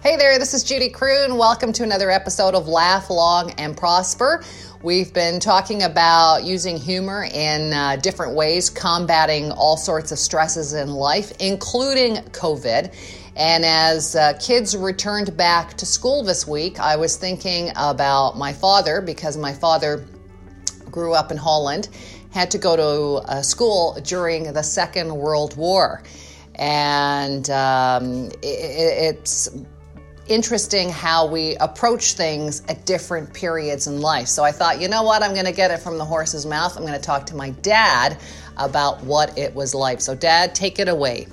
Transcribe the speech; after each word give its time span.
Hey 0.00 0.14
there, 0.14 0.38
this 0.38 0.54
is 0.54 0.62
Judy 0.62 0.90
Croon. 0.90 1.36
Welcome 1.36 1.72
to 1.72 1.82
another 1.82 2.08
episode 2.08 2.54
of 2.54 2.68
Laugh 2.68 3.10
Long 3.10 3.50
and 3.58 3.76
Prosper. 3.76 4.44
We've 4.80 5.12
been 5.12 5.40
talking 5.40 5.82
about 5.82 6.44
using 6.44 6.76
humor 6.76 7.24
in 7.24 7.72
uh, 7.72 7.96
different 7.96 8.36
ways, 8.36 8.70
combating 8.70 9.50
all 9.50 9.76
sorts 9.76 10.12
of 10.12 10.20
stresses 10.20 10.72
in 10.72 10.88
life, 10.88 11.32
including 11.40 12.14
COVID. 12.30 12.94
And 13.34 13.64
as 13.64 14.14
uh, 14.14 14.38
kids 14.40 14.76
returned 14.76 15.36
back 15.36 15.74
to 15.78 15.84
school 15.84 16.22
this 16.22 16.46
week, 16.46 16.78
I 16.78 16.94
was 16.94 17.16
thinking 17.16 17.72
about 17.74 18.38
my 18.38 18.52
father 18.52 19.00
because 19.00 19.36
my 19.36 19.52
father 19.52 20.06
grew 20.92 21.12
up 21.12 21.32
in 21.32 21.36
Holland, 21.36 21.88
had 22.30 22.52
to 22.52 22.58
go 22.58 22.76
to 22.76 23.28
uh, 23.28 23.42
school 23.42 23.98
during 24.04 24.52
the 24.52 24.62
Second 24.62 25.12
World 25.12 25.56
War. 25.56 26.04
And 26.54 27.50
um, 27.50 28.30
it, 28.42 29.16
it's 29.16 29.48
interesting 30.28 30.90
how 30.90 31.26
we 31.26 31.56
approach 31.56 32.12
things 32.12 32.62
at 32.68 32.84
different 32.86 33.32
periods 33.32 33.86
in 33.86 34.00
life. 34.00 34.28
So 34.28 34.44
I 34.44 34.52
thought, 34.52 34.80
you 34.80 34.88
know 34.88 35.02
what? 35.02 35.22
I'm 35.22 35.32
going 35.32 35.46
to 35.46 35.52
get 35.52 35.70
it 35.70 35.78
from 35.78 35.98
the 35.98 36.04
horse's 36.04 36.46
mouth. 36.46 36.76
I'm 36.76 36.84
going 36.84 36.94
to 36.94 37.00
talk 37.00 37.26
to 37.26 37.36
my 37.36 37.50
dad 37.62 38.18
about 38.56 39.02
what 39.02 39.36
it 39.38 39.54
was 39.54 39.74
like. 39.74 40.00
So, 40.00 40.14
Dad, 40.14 40.54
take 40.54 40.78
it 40.78 40.88
away. 40.88 41.26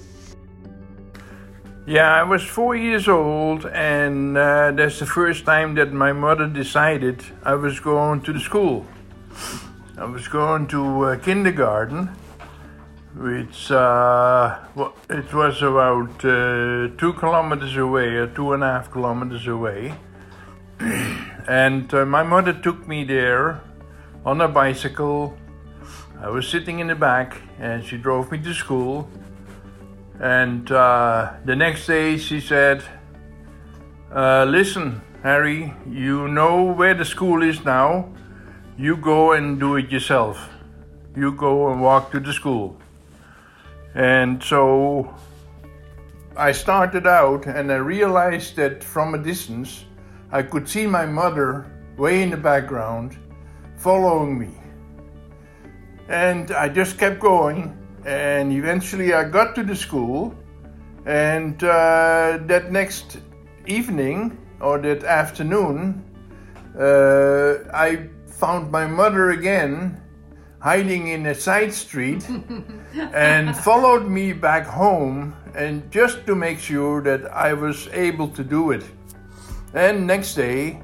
Yeah, 1.88 2.12
I 2.12 2.24
was 2.24 2.44
four 2.44 2.76
years 2.76 3.08
old, 3.08 3.68
and 3.68 4.36
uh, 4.36 4.72
that's 4.72 4.98
the 4.98 5.06
first 5.06 5.46
time 5.46 5.76
that 5.76 5.94
my 5.94 6.14
mother 6.14 6.48
decided 6.48 7.24
I 7.44 7.54
was 7.54 7.80
going 7.80 8.22
to 8.22 8.34
the 8.34 8.40
school. 8.40 8.88
I 9.98 10.06
was 10.06 10.28
going 10.28 10.68
to 10.68 11.04
uh, 11.04 11.18
kindergarten 11.18 12.10
which 13.16 13.72
uh, 13.72 14.60
it 15.10 15.34
was 15.34 15.62
about 15.62 16.14
uh, 16.26 16.90
two 16.98 17.14
kilometers 17.14 17.78
away, 17.78 18.10
or 18.16 18.28
two 18.28 18.52
and 18.54 18.64
a 18.64 18.68
half 18.68 18.92
kilometers 18.92 19.48
away. 19.48 19.94
and 20.80 21.94
uh, 21.94 22.06
my 22.06 22.24
mother 22.24 22.52
took 22.52 22.86
me 22.88 23.06
there 23.06 23.62
on 24.26 24.42
a 24.42 24.48
bicycle. 24.48 25.38
I 26.22 26.30
was 26.30 26.48
sitting 26.48 26.80
in 26.80 26.88
the 26.88 26.96
back, 26.96 27.42
and 27.58 27.86
she 27.86 27.98
drove 27.98 28.32
me 28.32 28.40
to 28.40 28.54
school. 28.54 29.10
And 30.20 30.70
uh, 30.72 31.34
the 31.46 31.56
next 31.56 31.88
day, 31.88 32.18
she 32.18 32.42
said, 32.42 32.84
uh, 34.14 34.44
"Listen, 34.44 35.02
Harry, 35.24 35.74
you 35.90 36.28
know 36.28 36.64
where 36.64 36.94
the 36.94 37.06
school 37.06 37.44
is 37.44 37.64
now. 37.64 38.10
You 38.78 38.98
go 38.98 39.32
and 39.32 39.58
do 39.58 39.78
it 39.78 39.90
yourself. 39.90 40.50
You 41.16 41.32
go 41.32 41.72
and 41.72 41.82
walk 41.82 42.12
to 42.12 42.20
the 42.20 42.34
school." 42.34 42.78
And 43.96 44.44
so 44.44 45.14
I 46.36 46.52
started 46.52 47.08
out 47.08 47.48
and 47.48 47.72
I 47.72 47.78
realized 47.78 48.58
that 48.58 48.84
from 48.84 49.16
a 49.16 49.18
distance 49.18 49.86
I 50.32 50.42
could 50.42 50.68
see 50.68 50.86
my 50.86 51.06
mother 51.06 51.72
way 51.98 52.22
in 52.22 52.30
the 52.30 52.38
background 52.38 53.18
following 53.78 54.38
me. 54.38 54.52
And 56.10 56.52
I 56.52 56.68
just 56.68 56.98
kept 56.98 57.20
going 57.20 57.78
and 58.06 58.52
eventually 58.52 59.14
I 59.14 59.24
got 59.24 59.56
to 59.56 59.64
the 59.64 59.76
school 59.76 60.36
and 61.06 61.64
uh, 61.64 62.40
that 62.48 62.72
next 62.72 63.20
evening 63.66 64.38
or 64.60 64.78
that 64.80 65.06
afternoon 65.06 66.04
uh, 66.78 67.72
I 67.74 68.10
found 68.28 68.70
my 68.72 68.86
mother 68.86 69.30
again 69.30 70.02
hiding 70.66 71.10
in 71.10 71.28
a 71.28 71.36
side 71.36 71.72
street 71.72 72.28
and 73.14 73.56
followed 73.68 74.08
me 74.08 74.34
back 74.34 74.66
home 74.66 75.32
and 75.54 75.92
just 75.92 76.26
to 76.26 76.34
make 76.34 76.58
sure 76.58 77.04
that 77.04 77.32
I 77.32 77.54
was 77.54 77.88
able 77.94 78.30
to 78.30 78.44
do 78.44 78.72
it. 78.72 78.84
And 79.76 80.08
next 80.08 80.34
day, 80.34 80.82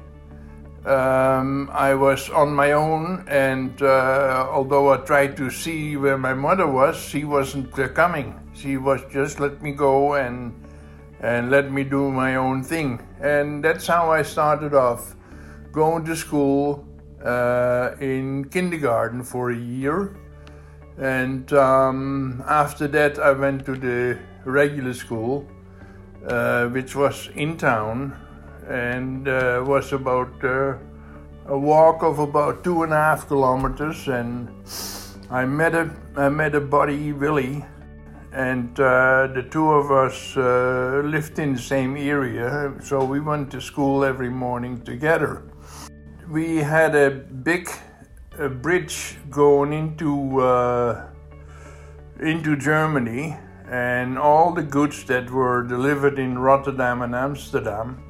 um, 0.86 1.68
I 1.72 1.94
was 1.94 2.30
on 2.30 2.54
my 2.54 2.72
own, 2.72 3.24
and 3.26 3.82
uh, 3.82 4.46
although 4.52 4.92
I 4.92 4.98
tried 4.98 5.36
to 5.38 5.50
see 5.50 5.96
where 5.96 6.16
my 6.16 6.32
mother 6.32 6.68
was, 6.68 6.96
she 6.96 7.24
wasn't 7.24 7.76
uh, 7.76 7.88
coming. 7.88 8.38
She 8.54 8.76
was 8.76 9.00
just 9.10 9.40
let 9.40 9.62
me 9.62 9.72
go 9.72 10.14
and 10.14 10.54
and 11.20 11.50
let 11.50 11.72
me 11.72 11.82
do 11.82 12.10
my 12.10 12.36
own 12.36 12.62
thing, 12.62 13.00
and 13.20 13.64
that's 13.64 13.86
how 13.86 14.12
I 14.12 14.22
started 14.22 14.74
off, 14.74 15.16
going 15.72 16.04
to 16.04 16.16
school, 16.16 16.84
uh, 17.24 17.94
in 18.00 18.44
kindergarten 18.46 19.22
for 19.22 19.50
a 19.50 19.56
year. 19.56 20.14
And 20.98 21.52
um, 21.52 22.42
after 22.46 22.86
that, 22.88 23.18
I 23.18 23.32
went 23.32 23.64
to 23.66 23.76
the 23.76 24.18
regular 24.44 24.94
school, 24.94 25.48
uh, 26.26 26.66
which 26.68 26.94
was 26.94 27.30
in 27.34 27.56
town 27.56 28.16
and 28.68 29.26
uh, 29.28 29.64
was 29.66 29.92
about 29.92 30.32
uh, 30.44 30.76
a 31.46 31.58
walk 31.58 32.02
of 32.02 32.18
about 32.18 32.62
two 32.62 32.82
and 32.82 32.92
a 32.92 32.96
half 32.96 33.26
kilometers. 33.26 34.08
And 34.08 34.48
I 35.30 35.44
met 35.44 35.74
a, 35.74 35.90
I 36.16 36.28
met 36.28 36.54
a 36.54 36.60
buddy, 36.60 37.12
Willie, 37.12 37.64
and 38.32 38.78
uh, 38.78 39.28
the 39.28 39.46
two 39.50 39.70
of 39.70 39.90
us 39.90 40.36
uh, 40.36 41.02
lived 41.04 41.38
in 41.38 41.54
the 41.54 41.60
same 41.60 41.96
area, 41.96 42.72
so 42.82 43.04
we 43.04 43.20
went 43.20 43.50
to 43.50 43.60
school 43.60 44.04
every 44.04 44.30
morning 44.30 44.80
together 44.82 45.42
we 46.32 46.56
had 46.56 46.94
a 46.94 47.10
big 47.10 47.68
a 48.38 48.48
bridge 48.48 49.18
going 49.30 49.74
into 49.74 50.40
uh, 50.40 51.06
into 52.20 52.56
Germany, 52.56 53.36
and 53.68 54.18
all 54.18 54.54
the 54.54 54.62
goods 54.62 55.04
that 55.04 55.30
were 55.30 55.62
delivered 55.62 56.18
in 56.18 56.38
Rotterdam 56.38 57.02
and 57.02 57.14
Amsterdam 57.14 58.02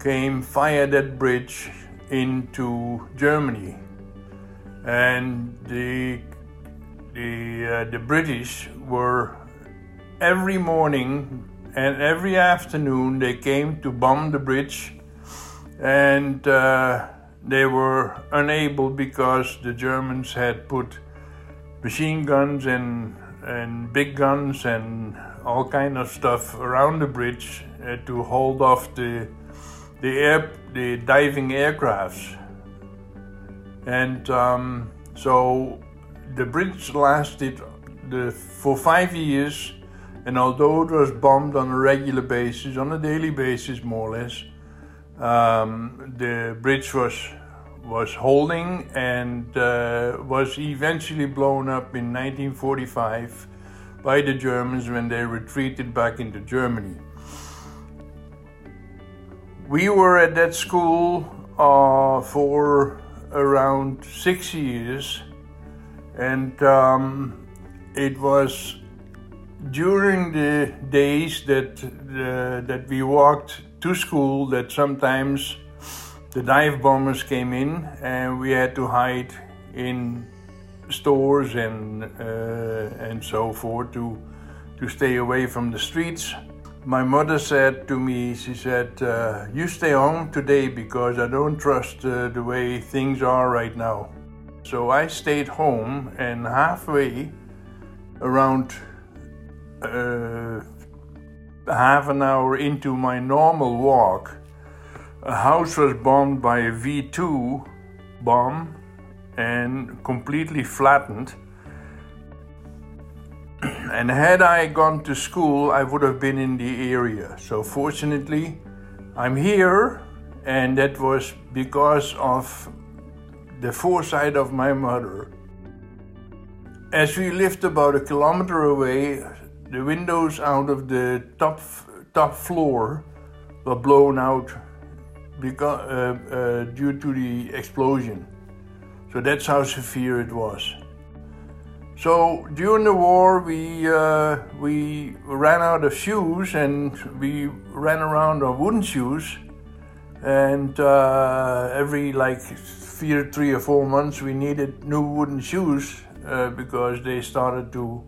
came 0.00 0.42
via 0.42 0.86
that 0.86 1.18
bridge 1.18 1.70
into 2.10 3.08
Germany, 3.16 3.76
and 4.84 5.58
the 5.64 6.20
the 7.14 7.66
uh, 7.66 7.84
the 7.90 7.98
British 7.98 8.68
were 8.86 9.36
every 10.20 10.56
morning 10.56 11.50
and 11.74 12.00
every 12.00 12.36
afternoon 12.36 13.18
they 13.18 13.34
came 13.34 13.82
to 13.82 13.90
bomb 13.90 14.30
the 14.30 14.38
bridge 14.38 14.94
and. 15.80 16.46
Uh, 16.46 17.08
they 17.46 17.64
were 17.64 18.20
unable 18.32 18.90
because 18.90 19.58
the 19.62 19.72
Germans 19.72 20.32
had 20.32 20.68
put 20.68 20.98
machine 21.82 22.24
guns 22.24 22.66
and 22.66 23.16
and 23.44 23.92
big 23.92 24.16
guns 24.16 24.64
and 24.64 25.16
all 25.44 25.68
kind 25.68 25.96
of 25.96 26.08
stuff 26.08 26.58
around 26.58 26.98
the 26.98 27.06
bridge 27.06 27.64
uh, 27.84 27.96
to 28.06 28.22
hold 28.22 28.60
off 28.60 28.92
the 28.94 29.28
the 30.00 30.18
air 30.18 30.52
the 30.72 30.96
diving 30.96 31.50
aircrafts. 31.50 32.36
And 33.86 34.28
um, 34.30 34.90
so 35.14 35.78
the 36.34 36.44
bridge 36.44 36.92
lasted 36.92 37.60
the, 38.10 38.32
for 38.32 38.76
five 38.76 39.14
years 39.14 39.72
and 40.26 40.36
although 40.36 40.82
it 40.82 40.90
was 40.90 41.12
bombed 41.12 41.54
on 41.54 41.68
a 41.70 41.78
regular 41.78 42.22
basis 42.22 42.76
on 42.76 42.92
a 42.92 42.98
daily 42.98 43.30
basis 43.30 43.82
more 43.84 44.10
or 44.10 44.18
less 44.18 44.42
um, 45.18 46.14
the 46.16 46.56
bridge 46.60 46.92
was 46.94 47.14
was 47.84 48.12
holding 48.14 48.90
and 48.94 49.56
uh, 49.56 50.18
was 50.22 50.58
eventually 50.58 51.26
blown 51.26 51.68
up 51.68 51.94
in 51.94 52.12
1945 52.12 53.46
by 54.02 54.20
the 54.20 54.34
Germans 54.34 54.90
when 54.90 55.08
they 55.08 55.24
retreated 55.24 55.94
back 55.94 56.18
into 56.18 56.40
Germany. 56.40 56.96
We 59.68 59.88
were 59.88 60.18
at 60.18 60.34
that 60.34 60.54
school 60.54 61.26
uh, 61.58 62.20
for 62.22 63.00
around 63.32 64.04
six 64.04 64.54
years, 64.54 65.22
and 66.16 66.60
um, 66.62 67.46
it 67.94 68.18
was 68.18 68.76
during 69.70 70.32
the 70.32 70.72
days 70.90 71.44
that 71.46 71.82
uh, 71.82 72.66
that 72.66 72.86
we 72.88 73.02
walked 73.02 73.62
to 73.80 73.94
school 73.94 74.46
that 74.46 74.72
sometimes 74.72 75.56
the 76.32 76.42
dive 76.42 76.82
bombers 76.82 77.22
came 77.22 77.52
in 77.52 77.88
and 78.02 78.38
we 78.38 78.50
had 78.50 78.74
to 78.74 78.86
hide 78.86 79.32
in 79.74 80.26
stores 80.90 81.54
and 81.54 82.04
uh, 82.04 83.06
and 83.06 83.22
so 83.22 83.52
forth 83.52 83.92
to 83.92 84.18
to 84.78 84.88
stay 84.88 85.16
away 85.16 85.46
from 85.46 85.70
the 85.70 85.78
streets. 85.78 86.34
My 86.84 87.02
mother 87.02 87.38
said 87.38 87.88
to 87.88 87.98
me, 87.98 88.34
she 88.34 88.54
said, 88.54 89.02
uh, 89.02 89.46
"You 89.52 89.66
stay 89.66 89.92
home 89.92 90.30
today 90.30 90.68
because 90.68 91.18
I 91.18 91.26
don't 91.26 91.58
trust 91.58 92.04
uh, 92.04 92.28
the 92.28 92.42
way 92.42 92.80
things 92.80 93.22
are 93.22 93.50
right 93.50 93.76
now." 93.76 94.10
So 94.62 94.90
I 94.90 95.08
stayed 95.08 95.48
home, 95.48 96.12
and 96.18 96.46
halfway 96.46 97.30
around 98.20 98.72
uh, 99.82 100.60
half 101.66 102.08
an 102.08 102.22
hour 102.22 102.56
into 102.56 102.96
my 102.96 103.18
normal 103.18 103.76
walk, 103.76 104.36
a 105.22 105.34
house 105.34 105.76
was 105.76 105.94
bombed 105.94 106.40
by 106.40 106.60
a 106.60 106.72
V 106.72 107.02
2 107.02 107.64
bomb 108.22 108.74
and 109.36 110.02
completely 110.04 110.62
flattened. 110.62 111.34
and 113.62 114.10
had 114.10 114.42
I 114.42 114.66
gone 114.66 115.02
to 115.04 115.14
school, 115.14 115.70
I 115.70 115.82
would 115.82 116.02
have 116.02 116.20
been 116.20 116.38
in 116.38 116.56
the 116.56 116.92
area. 116.92 117.36
So, 117.38 117.62
fortunately, 117.62 118.60
I'm 119.16 119.36
here, 119.36 120.02
and 120.44 120.76
that 120.78 120.98
was 121.00 121.34
because 121.52 122.14
of 122.14 122.72
the 123.60 123.72
foresight 123.72 124.36
of 124.36 124.52
my 124.52 124.72
mother. 124.72 125.32
As 126.92 127.16
we 127.16 127.30
lived 127.30 127.64
about 127.64 127.96
a 127.96 128.00
kilometer 128.00 128.64
away, 128.64 129.24
the 129.70 129.82
windows 129.84 130.40
out 130.40 130.70
of 130.70 130.88
the 130.88 131.22
top 131.38 131.60
top 132.14 132.34
floor 132.34 133.04
were 133.64 133.76
blown 133.76 134.18
out 134.18 134.50
because, 135.40 135.80
uh, 135.80 136.34
uh, 136.34 136.64
due 136.74 136.98
to 136.98 137.12
the 137.12 137.54
explosion. 137.54 138.26
So 139.12 139.20
that's 139.20 139.46
how 139.46 139.64
severe 139.64 140.20
it 140.20 140.32
was. 140.32 140.74
So 141.98 142.46
during 142.54 142.84
the 142.84 142.92
war, 142.92 143.40
we 143.40 143.88
uh, 143.88 144.38
we 144.60 145.16
ran 145.24 145.62
out 145.62 145.84
of 145.84 145.94
shoes 145.94 146.54
and 146.54 146.92
we 147.18 147.46
ran 147.72 148.00
around 148.00 148.42
on 148.42 148.58
wooden 148.58 148.82
shoes. 148.82 149.38
And 150.22 150.78
uh, 150.80 151.70
every 151.72 152.12
like 152.12 152.40
three, 152.40 153.30
three 153.30 153.52
or 153.52 153.60
four 153.60 153.86
months, 153.86 154.20
we 154.20 154.34
needed 154.34 154.84
new 154.84 155.00
wooden 155.00 155.40
shoes 155.40 156.02
uh, 156.26 156.50
because 156.50 157.02
they 157.02 157.20
started 157.22 157.72
to, 157.72 158.02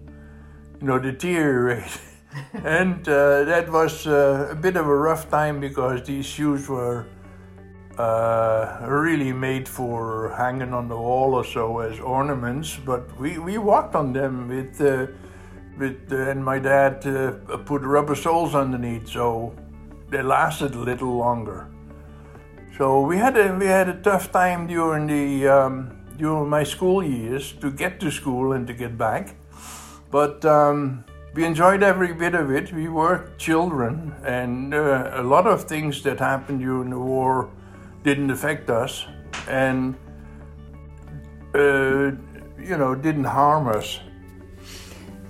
you 0.81 0.87
know, 0.87 0.99
deteriorate. 0.99 2.01
and 2.65 3.09
uh, 3.09 3.45
that 3.45 3.71
was 3.71 4.07
uh, 4.07 4.49
a 4.51 4.55
bit 4.55 4.77
of 4.77 4.87
a 4.87 4.97
rough 4.97 5.31
time 5.31 5.61
because 5.61 6.03
these 6.03 6.27
shoes 6.27 6.69
were 6.69 7.07
uh, 7.99 8.79
really 8.83 9.33
made 9.33 9.69
for 9.69 10.33
hanging 10.37 10.73
on 10.73 10.89
the 10.89 10.97
wall 10.97 11.35
or 11.35 11.45
so 11.45 11.81
as 11.81 11.99
ornaments, 11.99 12.79
but 12.85 13.19
we, 13.19 13.39
we 13.39 13.59
walked 13.59 13.95
on 13.95 14.13
them 14.13 14.49
with, 14.49 14.81
uh, 14.81 15.07
with 15.79 16.13
uh, 16.13 16.31
and 16.31 16.45
my 16.45 16.59
dad 16.59 17.05
uh, 17.07 17.33
put 17.59 17.83
rubber 17.83 18.15
soles 18.15 18.55
underneath, 18.55 19.09
so 19.09 19.53
they 20.11 20.23
lasted 20.23 20.75
a 20.75 20.79
little 20.79 21.17
longer. 21.17 21.69
So 22.77 23.01
we 23.01 23.17
had 23.17 23.37
a 23.37 23.53
we 23.57 23.67
had 23.67 23.89
a 23.89 24.01
tough 24.03 24.31
time 24.31 24.69
during 24.69 25.09
the 25.09 25.49
um, 25.49 25.99
during 26.17 26.49
my 26.49 26.63
school 26.63 27.03
years 27.03 27.53
to 27.55 27.73
get 27.73 27.99
to 27.99 28.11
school 28.11 28.53
and 28.53 28.69
to 28.69 28.73
get 28.73 28.97
back, 28.97 29.35
but 30.11 30.45
um, 30.45 31.05
we 31.35 31.45
enjoyed 31.45 31.83
every 31.83 32.13
bit 32.13 32.35
of 32.35 32.51
it. 32.51 32.73
We 32.73 32.89
were 32.89 33.31
children, 33.39 34.15
and 34.25 34.75
uh, 34.75 35.11
a 35.15 35.23
lot 35.23 35.47
of 35.47 35.65
things 35.65 36.03
that 36.03 36.19
happened 36.19 36.61
during 36.61 36.91
the 36.91 36.99
war 36.99 37.51
didn't 38.03 38.31
affect 38.31 38.71
us 38.71 39.07
and 39.49 39.95
uh, 41.55 42.13
you 42.59 42.77
know 42.77 42.95
didn't 42.95 43.25
harm 43.25 43.69
us 43.69 44.01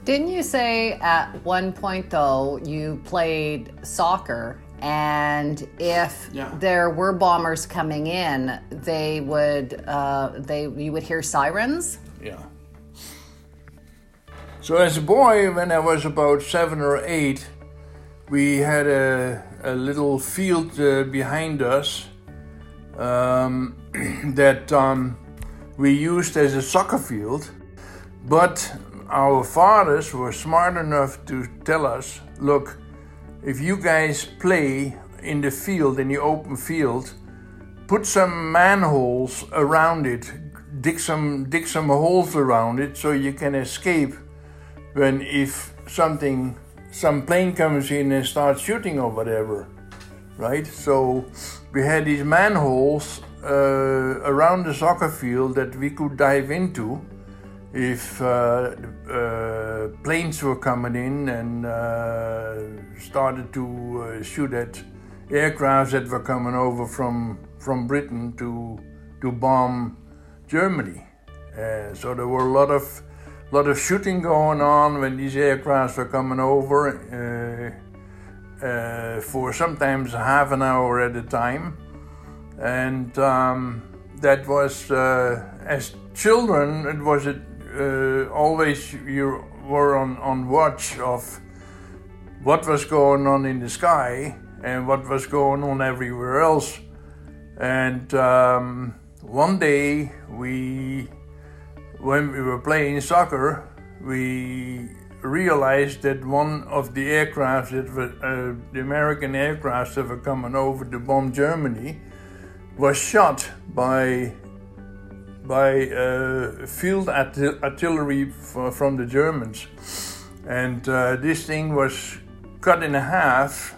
didn't 0.05 0.29
you 0.29 0.43
say 0.43 0.93
at 0.95 1.33
one 1.45 1.73
point 1.73 2.11
though 2.11 2.59
you 2.65 3.01
played 3.05 3.73
soccer 3.83 4.61
and 4.81 5.69
if 5.79 6.31
yeah. 6.33 6.55
there 6.59 6.91
were 6.91 7.13
bombers 7.13 7.67
coming 7.67 8.07
in 8.07 8.61
they 8.71 9.21
would 9.23 9.85
uh, 9.87 10.33
they 10.39 10.69
you 10.69 10.93
would 10.93 11.03
hear 11.03 11.23
sirens 11.23 11.99
yeah 12.23 12.43
so 14.61 14.77
as 14.77 14.97
a 14.97 15.03
boy 15.03 15.53
when 15.53 15.71
i 15.73 15.79
was 15.79 16.05
about 16.05 16.43
seven 16.43 16.81
or 16.81 17.05
eight 17.05 17.47
we 18.31 18.59
had 18.59 18.87
a, 18.87 19.43
a 19.65 19.75
little 19.75 20.19
field 20.19 20.79
uh, 20.79 21.05
behind 21.05 21.63
us 21.63 22.09
um, 22.99 23.77
that 24.35 24.71
um, 24.73 25.17
we 25.79 25.93
used 25.93 26.37
as 26.37 26.55
a 26.55 26.63
soccer 26.63 26.99
field, 26.99 27.51
but 28.25 28.73
our 29.09 29.43
fathers 29.45 30.13
were 30.13 30.33
smart 30.33 30.77
enough 30.77 31.25
to 31.27 31.47
tell 31.65 31.87
us 31.87 32.21
look, 32.39 32.79
if 33.45 33.61
you 33.61 33.77
guys 33.77 34.25
play 34.25 34.97
in 35.23 35.41
the 35.41 35.51
field, 35.51 35.99
in 35.99 36.09
the 36.09 36.19
open 36.19 36.57
field, 36.57 37.15
put 37.87 38.05
some 38.05 38.53
manholes 38.53 39.45
around 39.53 40.07
it, 40.07 40.31
dig 40.81 40.99
some, 40.99 41.49
dig 41.49 41.67
some 41.67 41.87
holes 41.89 42.37
around 42.37 42.81
it 42.81 42.97
so 42.97 43.13
you 43.13 43.33
can 43.33 43.55
escape 43.55 44.15
when 44.99 45.23
if 45.23 45.73
something, 45.87 46.57
some 46.91 47.25
plane 47.25 47.55
comes 47.55 47.91
in 47.91 48.13
and 48.13 48.27
starts 48.27 48.61
shooting 48.61 48.99
or 48.99 49.11
whatever, 49.11 49.69
right? 50.37 50.67
So 50.67 51.25
we 51.73 51.83
had 51.83 52.05
these 52.05 52.25
manholes 52.25 53.23
uh, 53.45 54.21
around 54.25 54.65
the 54.65 54.75
soccer 54.75 55.11
field 55.11 55.55
that 55.55 55.77
we 55.77 55.91
could 55.91 56.17
dive 56.17 56.51
into 56.51 57.01
if 57.73 58.21
uh, 58.21 58.75
uh, 59.11 59.89
planes 60.03 60.43
were 60.43 60.57
coming 60.57 60.97
in 60.97 61.29
and 61.29 61.67
uh, 61.67 62.55
started 62.99 63.53
to 63.53 64.03
uh, 64.03 64.23
shoot 64.23 64.53
at 64.53 64.83
aircrafts 65.29 65.91
that 65.93 66.09
were 66.09 66.23
coming 66.23 66.55
over 66.55 66.87
from 66.87 67.39
from 67.59 67.87
Britain 67.87 68.35
to 68.37 68.79
to 69.21 69.31
bomb 69.31 69.97
Germany. 70.49 71.07
Uh, 71.53 71.93
so 71.95 72.15
there 72.15 72.27
were 72.27 72.49
a 72.49 72.53
lot 72.53 72.71
of 72.71 73.03
lot 73.57 73.67
of 73.67 73.79
shooting 73.79 74.21
going 74.21 74.61
on 74.61 75.01
when 75.01 75.17
these 75.17 75.35
aircrafts 75.35 75.97
were 75.97 76.05
coming 76.07 76.41
over 76.41 77.75
uh, 78.63 79.21
for 79.21 79.53
sometimes 79.53 80.13
half 80.13 80.53
an 80.53 80.63
hour 80.63 81.01
at 81.01 81.17
a 81.17 81.23
time. 81.23 81.77
And 82.61 83.17
um, 83.19 83.83
that 84.21 84.47
was, 84.47 84.91
uh, 84.91 85.45
as 85.65 85.95
children, 86.15 86.87
it 86.87 87.03
was 87.03 87.27
uh, 87.27 88.29
always 88.33 88.93
you 88.93 89.45
were 89.65 89.97
on, 89.97 90.17
on 90.19 90.49
watch 90.49 90.99
of 90.99 91.41
what 92.43 92.67
was 92.67 92.85
going 92.85 93.27
on 93.27 93.47
in 93.47 93.61
the 93.61 93.69
sky 93.69 94.37
and 94.65 94.87
what 94.89 95.09
was 95.09 95.27
going 95.27 95.63
on 95.63 95.81
everywhere 95.81 96.41
else. 96.41 96.81
And 97.61 98.13
um, 98.15 98.95
one 99.23 99.59
day 99.59 100.13
we, 100.29 101.09
when 102.01 102.33
we 102.33 102.41
were 102.41 102.59
playing 102.59 103.01
soccer, 103.01 103.69
we 104.01 104.89
realized 105.23 106.03
that 106.03 106.25
one 106.25 106.63
of 106.65 106.95
the 106.95 107.05
aircrafts 107.05 107.71
that 107.71 107.93
were 107.93 108.13
uh, 108.23 108.55
the 108.73 108.81
American 108.81 109.33
aircrafts 109.33 109.95
that 109.95 110.09
were 110.09 110.19
coming 110.19 110.55
over 110.55 110.85
to 110.85 110.99
bomb 110.99 111.33
Germany 111.33 112.01
was 112.77 112.97
shot 112.97 113.51
by 113.75 114.33
by 115.45 115.89
uh, 115.89 116.67
field 116.67 117.09
artillery 117.09 118.31
from 118.31 118.97
the 118.97 119.07
Germans, 119.07 119.67
and 120.47 120.89
uh, 120.89 121.17
this 121.17 121.47
thing 121.47 121.75
was 121.75 122.19
cut 122.61 122.83
in 122.83 122.95
half 122.95 123.75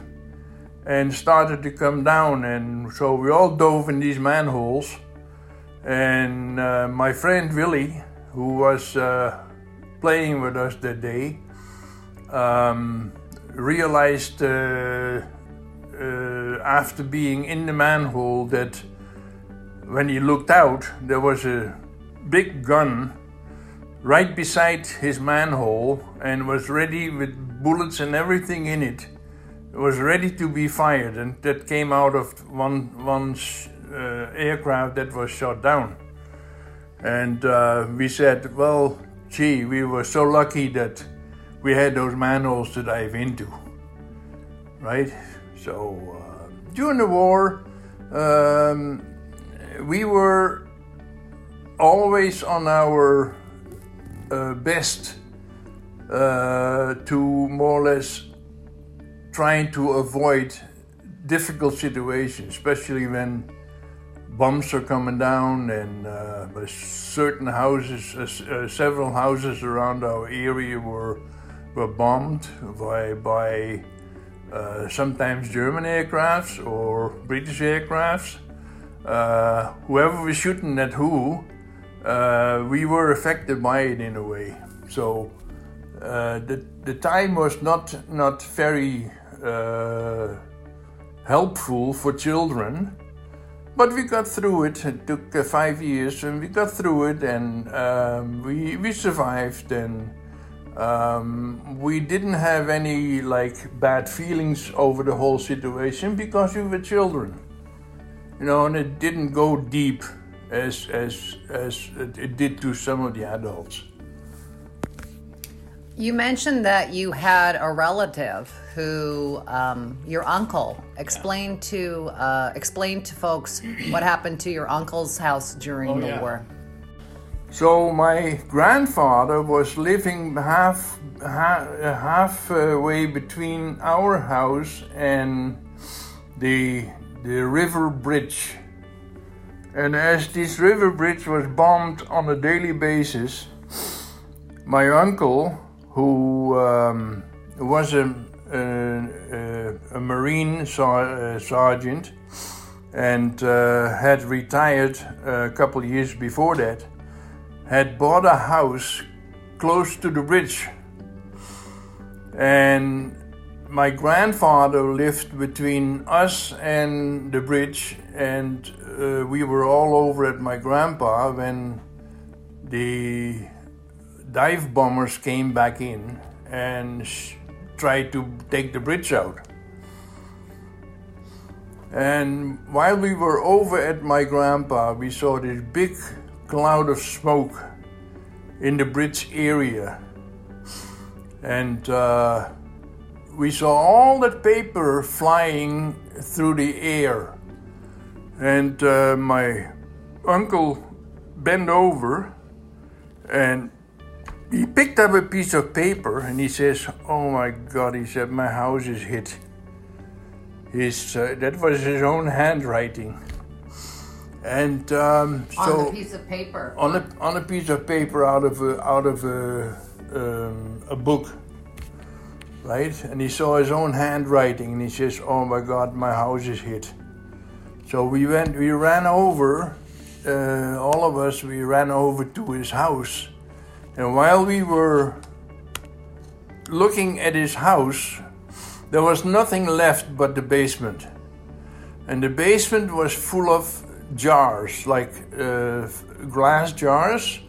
and 0.84 1.12
started 1.14 1.62
to 1.62 1.70
come 1.70 2.02
down, 2.04 2.44
and 2.44 2.92
so 2.92 3.14
we 3.14 3.30
all 3.30 3.56
dove 3.56 3.88
in 3.88 4.00
these 4.00 4.18
manholes, 4.18 4.96
and 5.84 6.58
uh, 6.58 6.88
my 6.88 7.12
friend 7.12 7.54
Willie, 7.54 8.02
who 8.32 8.54
was 8.54 8.96
uh, 8.96 9.42
playing 10.00 10.40
with 10.40 10.56
us 10.56 10.74
that 10.76 11.00
day 11.00 11.38
um, 12.32 13.12
realized 13.54 14.42
uh, 14.42 15.22
uh, 16.00 16.58
after 16.64 17.02
being 17.02 17.44
in 17.44 17.66
the 17.66 17.72
manhole 17.72 18.46
that 18.46 18.82
when 19.86 20.08
he 20.08 20.20
looked 20.20 20.50
out, 20.50 20.88
there 21.02 21.20
was 21.20 21.44
a 21.44 21.76
big 22.28 22.64
gun 22.64 23.12
right 24.02 24.34
beside 24.34 24.86
his 24.86 25.20
manhole 25.20 26.02
and 26.22 26.46
was 26.46 26.70
ready 26.70 27.10
with 27.10 27.62
bullets 27.62 28.00
and 28.00 28.14
everything 28.14 28.66
in 28.66 28.82
it. 28.82 29.08
It 29.72 29.76
was 29.76 29.98
ready 29.98 30.30
to 30.32 30.48
be 30.48 30.68
fired, 30.68 31.16
and 31.16 31.40
that 31.42 31.66
came 31.66 31.92
out 31.92 32.14
of 32.16 32.50
one 32.50 33.04
one 33.04 33.36
uh, 33.92 34.30
aircraft 34.34 34.96
that 34.96 35.12
was 35.12 35.30
shot 35.30 35.62
down. 35.62 35.96
And 37.02 37.44
uh, 37.44 37.86
we 37.96 38.08
said, 38.08 38.54
well, 38.54 38.98
gee, 39.28 39.64
we 39.64 39.84
were 39.84 40.04
so 40.04 40.24
lucky 40.24 40.68
that 40.68 41.02
we 41.62 41.72
had 41.72 41.94
those 41.94 42.14
manholes 42.14 42.72
to 42.74 42.82
dive 42.82 43.14
into, 43.14 43.46
right? 44.80 45.12
So 45.56 46.16
uh, 46.16 46.52
during 46.74 46.98
the 46.98 47.06
war, 47.06 47.64
um, 48.12 49.02
we 49.86 50.04
were 50.04 50.68
always 51.78 52.42
on 52.42 52.66
our 52.66 53.34
uh, 54.30 54.54
best 54.54 55.14
uh, 56.10 56.94
to 57.06 57.18
more 57.48 57.80
or 57.80 57.84
less 57.94 58.26
trying 59.32 59.70
to 59.72 59.92
avoid 59.92 60.54
difficult 61.26 61.74
situations, 61.74 62.54
especially 62.56 63.06
when 63.06 63.48
bombs 64.40 64.72
are 64.72 64.80
coming 64.80 65.18
down, 65.18 65.68
and 65.68 66.06
uh, 66.06 66.66
certain 66.66 67.46
houses, 67.46 68.14
uh, 68.16 68.22
uh, 68.22 68.66
several 68.66 69.12
houses 69.12 69.62
around 69.62 70.02
our 70.02 70.26
area 70.28 70.78
were 70.80 71.20
were 71.74 71.86
bombed 71.86 72.48
by 72.78 73.12
by 73.14 73.84
uh, 74.50 74.88
sometimes 74.88 75.50
German 75.50 75.84
aircrafts 75.84 76.52
or 76.66 77.10
British 77.26 77.60
aircrafts. 77.60 78.38
Uh, 79.04 79.74
whoever 79.86 80.24
was 80.24 80.36
shooting 80.36 80.78
at 80.78 80.92
who, 80.92 81.44
uh, 82.04 82.64
we 82.70 82.86
were 82.86 83.12
affected 83.12 83.62
by 83.62 83.80
it 83.82 84.00
in 84.00 84.16
a 84.16 84.22
way. 84.22 84.56
So 84.88 85.30
the 86.48 86.64
the 86.84 86.94
time 86.94 87.34
was 87.34 87.60
not 87.62 87.94
not 88.08 88.42
very 88.56 89.10
helpful 91.24 91.92
for 91.92 92.12
children. 92.14 92.96
But 93.76 93.92
we 93.92 94.02
got 94.02 94.26
through 94.26 94.64
it. 94.64 94.84
It 94.84 95.06
took 95.06 95.34
uh, 95.34 95.42
five 95.42 95.80
years, 95.80 96.24
and 96.24 96.40
we 96.40 96.48
got 96.48 96.70
through 96.70 97.04
it, 97.10 97.22
and 97.22 97.72
um, 97.74 98.42
we 98.42 98.76
we 98.76 98.92
survived, 98.92 99.72
and 99.72 100.10
um, 100.76 101.78
we 101.78 102.00
didn't 102.00 102.34
have 102.34 102.68
any 102.68 103.22
like 103.22 103.56
bad 103.80 104.08
feelings 104.08 104.70
over 104.76 105.02
the 105.02 105.14
whole 105.14 105.38
situation 105.38 106.14
because 106.14 106.56
we 106.56 106.62
were 106.62 106.78
children, 106.78 107.38
you 108.38 108.46
know, 108.46 108.66
and 108.66 108.76
it 108.76 108.98
didn't 108.98 109.32
go 109.32 109.56
deep 109.56 110.04
as 110.50 110.88
as 110.90 111.36
as 111.48 111.90
it 111.96 112.36
did 112.36 112.60
to 112.60 112.74
some 112.74 113.04
of 113.04 113.14
the 113.14 113.24
adults. 113.24 113.84
You 116.00 116.14
mentioned 116.14 116.64
that 116.64 116.94
you 116.94 117.12
had 117.12 117.58
a 117.60 117.70
relative 117.70 118.50
who, 118.74 119.42
um, 119.46 119.98
your 120.06 120.26
uncle, 120.26 120.82
explained 120.96 121.60
to 121.74 122.06
uh, 122.16 122.52
explain 122.56 123.02
to 123.02 123.14
folks 123.14 123.60
what 123.90 124.02
happened 124.02 124.40
to 124.40 124.50
your 124.50 124.66
uncle's 124.70 125.18
house 125.18 125.54
during 125.56 125.90
Oh, 125.90 126.00
the 126.00 126.06
yeah. 126.06 126.20
war. 126.22 126.46
So 127.50 127.92
my 127.92 128.40
grandfather 128.48 129.42
was 129.42 129.76
living 129.76 130.34
half 130.36 130.98
half 131.20 131.68
halfway 132.48 133.04
between 133.04 133.76
our 133.82 134.16
house 134.16 134.82
and 134.94 135.58
the 136.38 136.88
the 137.24 137.44
river 137.44 137.90
bridge. 137.90 138.56
And 139.74 139.94
as 139.94 140.28
this 140.28 140.58
river 140.58 140.90
bridge 140.90 141.26
was 141.26 141.46
bombed 141.48 142.00
on 142.08 142.26
a 142.30 142.36
daily 142.36 142.72
basis, 142.72 143.46
my 144.64 144.88
uncle, 144.88 145.58
who 145.90 146.58
um, 146.58 147.22
was 147.58 147.94
a, 147.94 148.14
a, 148.52 149.96
a 149.96 150.00
marine 150.00 150.60
uh, 150.60 151.38
sergeant 151.38 152.12
and 152.92 153.42
uh, 153.42 153.96
had 153.96 154.22
retired 154.22 154.98
a 155.24 155.50
couple 155.50 155.84
years 155.84 156.14
before 156.14 156.56
that, 156.56 156.84
had 157.68 157.98
bought 157.98 158.24
a 158.24 158.36
house 158.36 159.02
close 159.58 159.96
to 159.96 160.10
the 160.10 160.22
bridge. 160.22 160.68
And 162.36 163.16
my 163.68 163.90
grandfather 163.90 164.92
lived 164.92 165.38
between 165.38 166.04
us 166.08 166.52
and 166.54 167.30
the 167.30 167.40
bridge, 167.40 167.96
and 168.14 168.68
uh, 168.98 169.26
we 169.26 169.44
were 169.44 169.64
all 169.64 169.94
over 169.94 170.24
at 170.24 170.40
my 170.40 170.56
grandpa 170.56 171.30
when 171.30 171.80
the 172.64 173.46
dive 174.32 174.72
bombers 174.72 175.18
came 175.18 175.52
back 175.52 175.80
in 175.80 176.20
and 176.46 177.06
sh- 177.06 177.34
tried 177.76 178.12
to 178.12 178.26
take 178.50 178.72
the 178.72 178.80
bridge 178.80 179.12
out. 179.12 179.40
And 181.92 182.58
while 182.72 182.96
we 182.96 183.14
were 183.14 183.42
over 183.42 183.78
at 183.80 184.02
my 184.02 184.22
grandpa, 184.22 184.92
we 184.92 185.10
saw 185.10 185.40
this 185.40 185.60
big 185.72 185.96
cloud 186.46 186.88
of 186.88 186.98
smoke 186.98 187.52
in 188.60 188.76
the 188.76 188.84
bridge 188.84 189.28
area. 189.32 190.00
And 191.42 191.88
uh, 191.88 192.50
we 193.36 193.50
saw 193.50 193.74
all 193.74 194.20
that 194.20 194.42
paper 194.42 195.02
flying 195.02 195.94
through 196.20 196.54
the 196.54 196.80
air. 196.80 197.36
And 198.38 198.80
uh, 198.82 199.16
my 199.16 199.72
uncle 200.26 200.84
bent 201.38 201.68
over 201.68 202.32
and 203.28 203.70
he 204.50 204.66
picked 204.66 204.98
up 204.98 205.12
a 205.14 205.22
piece 205.22 205.54
of 205.54 205.72
paper 205.72 206.20
and 206.20 206.40
he 206.40 206.48
says, 206.48 206.88
Oh 207.08 207.30
my 207.30 207.50
God, 207.50 207.94
he 207.94 208.04
said, 208.04 208.30
my 208.30 208.48
house 208.48 208.86
is 208.86 209.02
hit. 209.02 209.36
His, 210.72 211.16
uh, 211.16 211.34
that 211.38 211.58
was 211.60 211.80
his 211.80 212.02
own 212.02 212.26
handwriting. 212.26 213.18
And 214.44 214.90
um, 214.92 215.46
so 215.50 215.60
on 215.60 215.84
the 215.86 215.90
piece 215.92 216.14
of 216.14 216.26
paper. 216.28 216.74
on 216.78 216.96
a 216.96 217.06
on 217.20 217.36
a 217.36 217.42
piece 217.42 217.68
of 217.68 217.86
paper 217.86 218.24
out 218.24 218.44
of 218.44 218.62
a, 218.62 218.80
out 218.80 219.04
of 219.04 219.22
a 219.24 219.76
um, 220.14 220.82
a 220.88 220.96
book, 220.96 221.30
right? 222.62 223.04
And 223.04 223.20
he 223.20 223.28
saw 223.28 223.58
his 223.58 223.70
own 223.70 223.92
handwriting, 223.92 224.72
and 224.72 224.80
he 224.80 224.88
says, 224.88 225.20
"Oh 225.22 225.44
my 225.44 225.60
God, 225.60 225.94
my 225.94 226.14
house 226.14 226.46
is 226.46 226.58
hit." 226.58 226.90
So 227.90 228.04
we 228.04 228.24
went, 228.24 228.56
we 228.56 228.70
ran 228.70 229.04
over, 229.06 229.76
uh, 230.24 230.78
all 230.80 231.04
of 231.04 231.18
us, 231.18 231.42
we 231.42 231.62
ran 231.62 231.90
over 231.90 232.24
to 232.24 232.52
his 232.52 232.70
house, 232.70 233.28
and 234.00 234.14
while 234.14 234.46
we 234.46 234.62
were 234.62 235.14
looking 236.70 237.20
at 237.20 237.34
his 237.34 237.54
house, 237.54 238.18
there 238.90 239.02
was 239.02 239.26
nothing 239.26 239.66
left 239.66 240.16
but 240.16 240.34
the 240.34 240.40
basement. 240.40 241.06
And 242.08 242.22
the 242.22 242.30
basement 242.30 242.94
was 242.94 243.12
full 243.12 243.50
of 243.50 243.84
jars, 244.16 244.86
like 244.86 245.12
uh, 245.38 245.86
glass 246.30 246.72
jars, 246.72 247.40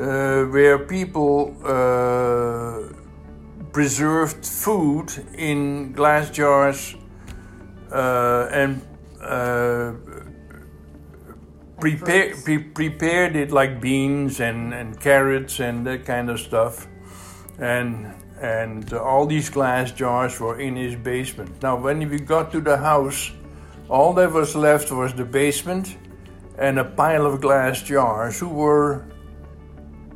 uh, 0.00 0.46
where 0.46 0.80
people 0.80 1.54
uh, 1.64 2.92
preserved 3.70 4.44
food 4.44 5.12
in 5.36 5.92
glass 5.92 6.28
jars 6.30 6.96
uh, 7.92 8.48
and 8.50 8.82
uh, 9.22 9.92
prepare, 11.80 12.34
pre- 12.36 12.58
prepared 12.58 13.36
it 13.36 13.50
like 13.50 13.80
beans 13.80 14.40
and, 14.40 14.74
and 14.74 15.00
carrots 15.00 15.60
and 15.60 15.86
that 15.86 16.04
kind 16.04 16.30
of 16.30 16.40
stuff. 16.40 16.88
And 17.58 18.14
and 18.40 18.92
all 18.92 19.26
these 19.26 19.50
glass 19.50 19.90
jars 19.90 20.38
were 20.38 20.60
in 20.60 20.76
his 20.76 20.94
basement. 20.94 21.60
Now, 21.60 21.76
when 21.76 22.08
we 22.08 22.20
got 22.20 22.52
to 22.52 22.60
the 22.60 22.76
house, 22.76 23.32
all 23.88 24.12
that 24.14 24.32
was 24.32 24.54
left 24.54 24.92
was 24.92 25.12
the 25.12 25.24
basement 25.24 25.96
and 26.56 26.78
a 26.78 26.84
pile 26.84 27.26
of 27.26 27.40
glass 27.40 27.82
jars, 27.82 28.38
who 28.38 28.48
were 28.48 29.06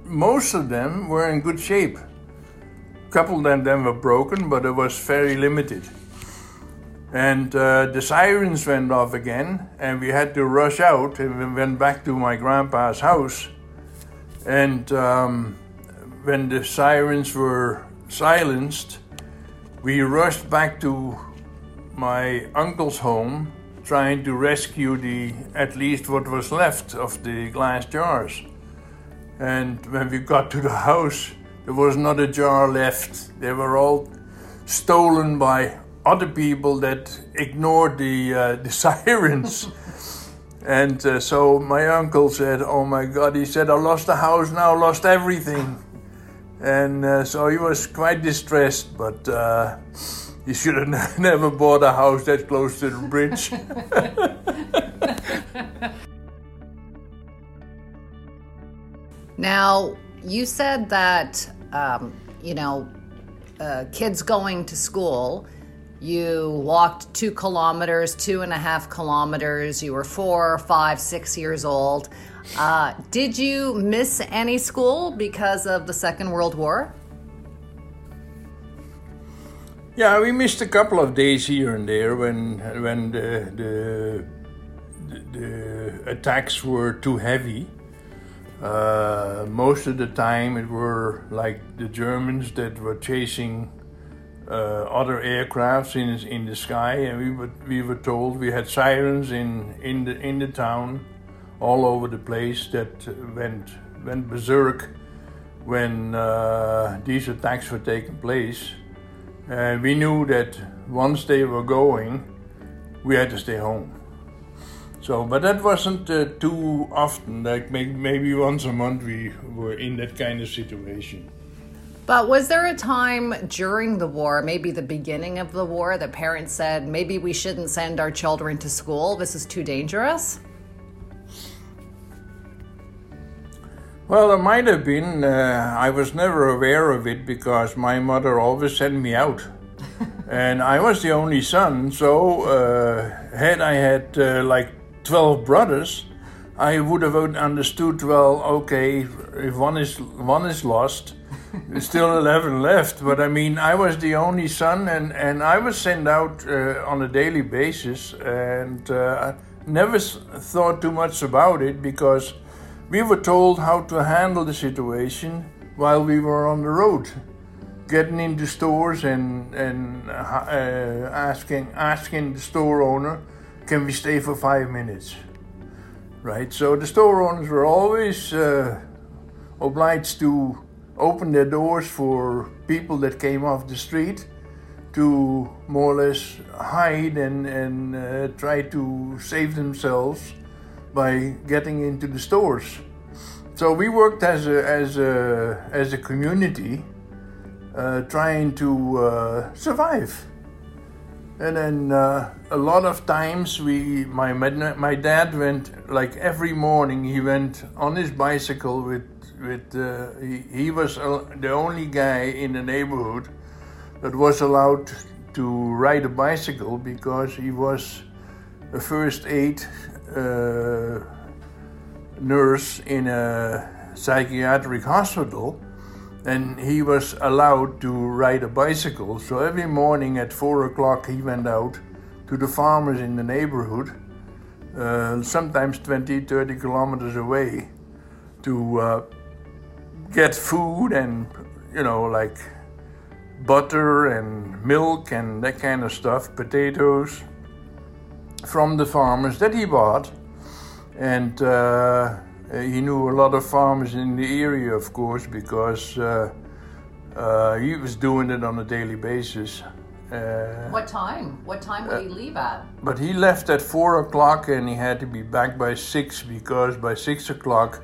most 0.04 0.54
of 0.54 0.68
them 0.68 1.08
were 1.08 1.30
in 1.30 1.40
good 1.40 1.58
shape. 1.58 1.96
A 1.96 3.10
couple 3.10 3.44
of 3.46 3.64
them 3.64 3.84
were 3.84 3.92
broken, 3.92 4.48
but 4.48 4.64
it 4.66 4.72
was 4.72 4.98
very 4.98 5.36
limited. 5.36 5.82
And 7.12 7.54
uh, 7.54 7.86
the 7.86 8.00
sirens 8.00 8.66
went 8.66 8.90
off 8.90 9.12
again, 9.12 9.68
and 9.78 10.00
we 10.00 10.08
had 10.08 10.32
to 10.34 10.44
rush 10.44 10.80
out 10.80 11.18
and 11.18 11.38
we 11.38 11.60
went 11.60 11.78
back 11.78 12.04
to 12.06 12.16
my 12.16 12.36
grandpa's 12.36 13.00
house. 13.00 13.48
And 14.46 14.90
um, 14.92 15.56
when 16.24 16.48
the 16.48 16.64
sirens 16.64 17.34
were 17.34 17.84
silenced, 18.08 18.98
we 19.82 20.00
rushed 20.00 20.48
back 20.48 20.80
to 20.80 21.18
my 21.94 22.46
uncle's 22.54 22.98
home, 22.98 23.52
trying 23.84 24.24
to 24.24 24.34
rescue 24.34 24.96
the 24.96 25.34
at 25.54 25.76
least 25.76 26.08
what 26.08 26.26
was 26.26 26.50
left 26.50 26.94
of 26.94 27.22
the 27.22 27.50
glass 27.50 27.84
jars. 27.84 28.42
And 29.38 29.84
when 29.92 30.08
we 30.08 30.18
got 30.18 30.50
to 30.52 30.60
the 30.60 30.70
house, 30.70 31.32
there 31.64 31.74
was 31.74 31.96
not 31.96 32.20
a 32.20 32.26
jar 32.26 32.70
left. 32.70 33.38
They 33.40 33.52
were 33.52 33.76
all 33.76 34.08
stolen 34.64 35.38
by 35.38 35.78
other 36.04 36.26
people 36.26 36.78
that 36.80 37.18
ignored 37.34 37.98
the 37.98 38.34
uh, 38.34 38.56
the 38.62 38.70
sirens. 38.70 39.68
and 40.64 41.04
uh, 41.06 41.20
so 41.20 41.58
my 41.58 41.88
uncle 41.88 42.28
said, 42.28 42.62
"Oh 42.62 42.84
my 42.84 43.06
God!" 43.06 43.36
He 43.36 43.44
said, 43.44 43.70
"I 43.70 43.74
lost 43.74 44.06
the 44.06 44.16
house 44.16 44.50
now, 44.50 44.78
lost 44.78 45.04
everything." 45.04 45.78
And 46.60 47.04
uh, 47.04 47.24
so 47.24 47.48
he 47.48 47.58
was 47.58 47.86
quite 47.88 48.22
distressed, 48.22 48.96
but 48.96 49.28
uh, 49.28 49.78
he 50.46 50.54
should 50.54 50.76
have 50.76 51.18
never 51.30 51.50
bought 51.50 51.82
a 51.82 51.92
house 51.92 52.24
that 52.24 52.46
close 52.46 52.78
to 52.80 52.90
the 52.90 53.08
bridge. 53.08 53.52
Now, 59.42 59.96
you 60.22 60.46
said 60.46 60.88
that, 60.90 61.50
um, 61.72 62.14
you 62.44 62.54
know, 62.54 62.88
uh, 63.58 63.86
kids 63.90 64.22
going 64.22 64.64
to 64.66 64.76
school, 64.76 65.48
you 66.02 66.50
walked 66.50 67.12
two 67.14 67.30
kilometers, 67.30 68.14
two 68.16 68.42
and 68.42 68.52
a 68.52 68.58
half 68.58 68.90
kilometers, 68.90 69.82
you 69.82 69.92
were 69.92 70.04
four, 70.04 70.58
five, 70.58 70.98
six 70.98 71.38
years 71.38 71.64
old. 71.64 72.08
Uh, 72.58 72.94
did 73.10 73.38
you 73.38 73.74
miss 73.74 74.20
any 74.28 74.58
school 74.58 75.12
because 75.12 75.66
of 75.66 75.86
the 75.86 75.92
Second 75.92 76.30
World 76.30 76.56
War? 76.56 76.92
Yeah, 79.94 80.18
we 80.20 80.32
missed 80.32 80.60
a 80.60 80.66
couple 80.66 80.98
of 80.98 81.14
days 81.14 81.46
here 81.46 81.76
and 81.76 81.88
there 81.88 82.16
when 82.16 82.58
when 82.82 83.12
the 83.12 83.52
the, 83.54 84.24
the, 85.32 86.10
attacks 86.10 86.64
were 86.64 86.94
too 86.94 87.18
heavy. 87.18 87.68
Uh, 88.62 89.44
most 89.48 89.86
of 89.86 89.98
the 89.98 90.06
time, 90.06 90.56
it 90.56 90.66
were 90.66 91.26
like 91.30 91.60
the 91.76 91.88
Germans 91.88 92.52
that 92.52 92.78
were 92.80 92.96
chasing 92.96 93.70
uh, 94.48 94.84
other 94.90 95.22
aircrafts 95.22 95.96
in 95.96 96.08
in 96.28 96.46
the 96.46 96.56
sky, 96.56 96.94
and 96.94 97.18
we 97.18 97.30
were 97.30 97.50
we 97.68 97.82
were 97.82 97.96
told 97.96 98.38
we 98.38 98.50
had 98.50 98.68
sirens 98.68 99.30
in 99.30 99.74
in 99.82 100.04
the 100.04 100.18
in 100.20 100.38
the 100.38 100.48
town, 100.48 101.04
all 101.60 101.84
over 101.84 102.08
the 102.08 102.18
place 102.18 102.68
that 102.68 103.06
went 103.34 103.70
went 104.04 104.28
berserk 104.28 104.90
when 105.64 106.14
uh, 106.14 107.00
these 107.04 107.28
attacks 107.28 107.70
were 107.70 107.78
taking 107.78 108.16
place. 108.16 108.70
And 109.48 109.82
we 109.82 109.94
knew 109.94 110.26
that 110.26 110.58
once 110.88 111.24
they 111.24 111.44
were 111.44 111.62
going, 111.62 112.24
we 113.04 113.16
had 113.16 113.30
to 113.30 113.38
stay 113.38 113.56
home. 113.56 113.92
So, 115.00 115.24
but 115.24 115.42
that 115.42 115.62
wasn't 115.62 116.08
uh, 116.10 116.26
too 116.38 116.88
often. 116.92 117.42
Like 117.42 117.70
maybe 117.70 118.34
once 118.34 118.64
a 118.64 118.72
month 118.72 119.02
we 119.02 119.32
were 119.52 119.74
in 119.74 119.96
that 119.96 120.16
kind 120.16 120.40
of 120.40 120.48
situation. 120.48 121.30
But 122.04 122.28
was 122.28 122.48
there 122.48 122.66
a 122.66 122.74
time 122.74 123.32
during 123.46 123.96
the 123.96 124.08
war, 124.08 124.42
maybe 124.42 124.72
the 124.72 124.82
beginning 124.82 125.38
of 125.38 125.52
the 125.52 125.64
war, 125.64 125.96
that 125.96 126.10
parents 126.12 126.52
said 126.52 126.88
maybe 126.88 127.18
we 127.18 127.32
shouldn't 127.32 127.70
send 127.70 128.00
our 128.00 128.10
children 128.10 128.58
to 128.58 128.68
school? 128.68 129.16
This 129.16 129.36
is 129.36 129.46
too 129.46 129.62
dangerous? 129.62 130.40
Well, 134.08 134.28
there 134.28 134.38
might 134.38 134.66
have 134.66 134.84
been. 134.84 135.22
Uh, 135.22 135.76
I 135.78 135.90
was 135.90 136.12
never 136.12 136.48
aware 136.48 136.90
of 136.90 137.06
it 137.06 137.24
because 137.24 137.76
my 137.76 138.00
mother 138.00 138.38
always 138.38 138.76
sent 138.76 138.94
me 138.94 139.14
out. 139.14 139.46
and 140.28 140.60
I 140.60 140.80
was 140.80 141.02
the 141.02 141.12
only 141.12 141.40
son, 141.40 141.90
so 141.92 142.42
uh, 142.42 143.36
had 143.36 143.60
I 143.60 143.74
had 143.74 144.18
uh, 144.18 144.42
like 144.42 144.70
12 145.04 145.44
brothers, 145.44 146.06
I 146.58 146.80
would 146.80 147.02
have 147.02 147.16
understood 147.16 148.02
well, 148.02 148.42
okay, 148.42 149.06
if 149.34 149.56
one 149.56 149.78
is, 149.78 149.98
one 150.00 150.44
is 150.46 150.64
lost, 150.64 151.14
there's 151.68 151.86
still 151.86 152.18
11 152.18 152.60
left. 152.60 153.02
But 153.02 153.20
I 153.20 153.28
mean, 153.28 153.58
I 153.58 153.74
was 153.74 153.96
the 153.96 154.16
only 154.16 154.48
son, 154.48 154.88
and, 154.88 155.12
and 155.12 155.42
I 155.42 155.58
was 155.58 155.78
sent 155.78 156.06
out 156.06 156.46
uh, 156.46 156.84
on 156.86 157.02
a 157.02 157.08
daily 157.08 157.40
basis, 157.40 158.12
and 158.14 158.90
uh, 158.90 159.32
I 159.32 159.70
never 159.70 159.98
thought 159.98 160.82
too 160.82 160.92
much 160.92 161.22
about 161.22 161.62
it 161.62 161.80
because 161.80 162.34
we 162.90 163.02
were 163.02 163.20
told 163.20 163.58
how 163.58 163.82
to 163.82 164.04
handle 164.04 164.44
the 164.44 164.54
situation 164.54 165.46
while 165.76 166.04
we 166.04 166.20
were 166.20 166.46
on 166.46 166.60
the 166.60 166.68
road, 166.68 167.08
getting 167.88 168.20
into 168.20 168.46
stores 168.46 169.04
and 169.04 169.54
and 169.54 170.10
uh, 170.10 171.08
asking 171.10 171.68
asking 171.74 172.34
the 172.34 172.40
store 172.40 172.82
owner, 172.82 173.22
"Can 173.66 173.86
we 173.86 173.92
stay 173.92 174.20
for 174.20 174.36
five 174.36 174.68
minutes?" 174.68 175.14
Right. 176.22 176.52
So 176.52 176.76
the 176.76 176.86
store 176.86 177.28
owners 177.28 177.48
were 177.48 177.66
always 177.66 178.32
uh, 178.32 178.80
obliged 179.60 180.20
to 180.20 180.56
open 180.96 181.32
their 181.32 181.44
doors 181.44 181.88
for 181.88 182.50
people 182.68 182.96
that 182.98 183.18
came 183.18 183.44
off 183.44 183.66
the 183.66 183.76
street 183.76 184.28
to 184.92 185.50
more 185.66 185.92
or 185.92 186.04
less 186.04 186.36
hide 186.54 187.16
and 187.16 187.46
and 187.46 187.96
uh, 187.96 188.28
try 188.38 188.62
to 188.62 189.18
save 189.18 189.56
themselves 189.56 190.32
by 190.94 191.34
getting 191.48 191.82
into 191.82 192.06
the 192.06 192.18
stores. 192.18 192.78
So 193.54 193.72
we 193.72 193.88
worked 193.88 194.22
as 194.22 194.46
a, 194.46 194.64
as 194.66 194.98
a, 194.98 195.68
as 195.72 195.92
a 195.92 195.98
community 195.98 196.84
uh, 197.74 198.02
trying 198.02 198.54
to 198.56 198.98
uh, 198.98 199.54
survive. 199.54 200.26
And 201.42 201.56
then 201.56 201.90
uh, 201.90 202.32
a 202.52 202.56
lot 202.56 202.84
of 202.84 203.04
times 203.04 203.60
we, 203.60 204.04
my, 204.04 204.32
my 204.32 204.94
dad 204.94 205.36
went, 205.36 205.90
like 205.90 206.14
every 206.18 206.52
morning, 206.52 207.02
he 207.02 207.20
went 207.20 207.64
on 207.76 207.96
his 207.96 208.12
bicycle 208.12 208.80
with, 208.80 209.10
with 209.40 209.74
uh, 209.74 210.12
he, 210.20 210.62
he 210.62 210.70
was 210.70 210.94
the 210.94 211.50
only 211.50 211.86
guy 211.86 212.26
in 212.26 212.52
the 212.52 212.62
neighborhood 212.62 213.28
that 214.02 214.14
was 214.14 214.40
allowed 214.40 214.92
to 215.34 215.74
ride 215.74 216.04
a 216.04 216.08
bicycle 216.08 216.78
because 216.78 217.34
he 217.34 217.50
was 217.50 218.04
a 218.72 218.78
first 218.78 219.26
aid 219.26 219.60
uh, 220.14 221.00
nurse 222.20 222.78
in 222.86 223.08
a 223.08 223.90
psychiatric 223.96 224.84
hospital 224.84 225.60
and 226.24 226.58
he 226.58 226.82
was 226.82 227.14
allowed 227.20 227.80
to 227.80 227.92
ride 227.92 228.42
a 228.42 228.48
bicycle. 228.48 229.18
So 229.18 229.38
every 229.38 229.66
morning 229.66 230.18
at 230.18 230.32
four 230.32 230.66
o'clock 230.66 231.08
he 231.08 231.20
went 231.20 231.46
out 231.46 231.78
to 232.28 232.36
the 232.36 232.48
farmers 232.48 233.00
in 233.00 233.16
the 233.16 233.22
neighborhood, 233.22 233.90
uh, 234.76 235.22
sometimes 235.22 235.78
20, 235.80 236.20
30 236.20 236.56
kilometers 236.56 237.16
away, 237.16 237.68
to 238.42 238.80
uh, 238.80 239.02
get 240.12 240.34
food 240.34 240.92
and, 240.92 241.26
you 241.74 241.82
know, 241.82 242.04
like 242.04 242.38
butter 243.44 244.06
and 244.18 244.64
milk 244.64 245.12
and 245.12 245.42
that 245.42 245.58
kind 245.58 245.82
of 245.82 245.92
stuff, 245.92 246.34
potatoes 246.36 247.22
from 248.46 248.76
the 248.76 248.86
farmers 248.86 249.38
that 249.38 249.54
he 249.54 249.64
bought. 249.64 250.10
And 250.98 251.40
uh, 251.42 252.18
he 252.60 252.80
knew 252.80 253.08
a 253.08 253.14
lot 253.14 253.34
of 253.34 253.44
farmers 253.46 253.94
in 253.94 254.16
the 254.16 254.42
area, 254.42 254.74
of 254.74 254.92
course, 254.92 255.26
because 255.26 255.98
uh, 255.98 256.32
uh, 257.16 257.56
he 257.56 257.76
was 257.76 257.96
doing 257.96 258.30
it 258.30 258.44
on 258.44 258.58
a 258.58 258.64
daily 258.64 258.96
basis. 258.96 259.62
Uh, 260.12 260.68
what 260.68 260.86
time? 260.86 261.42
What 261.46 261.62
time 261.62 261.88
would 261.88 262.02
he 262.02 262.08
uh, 262.08 262.14
leave 262.14 262.36
at? 262.36 262.66
But 262.84 262.98
he 262.98 263.14
left 263.14 263.48
at 263.48 263.62
four 263.62 264.00
o'clock 264.00 264.48
and 264.48 264.68
he 264.68 264.74
had 264.74 265.00
to 265.00 265.06
be 265.06 265.22
back 265.22 265.56
by 265.56 265.74
six 265.74 266.22
because 266.22 266.76
by 266.76 266.94
six 266.94 267.30
o'clock 267.30 267.82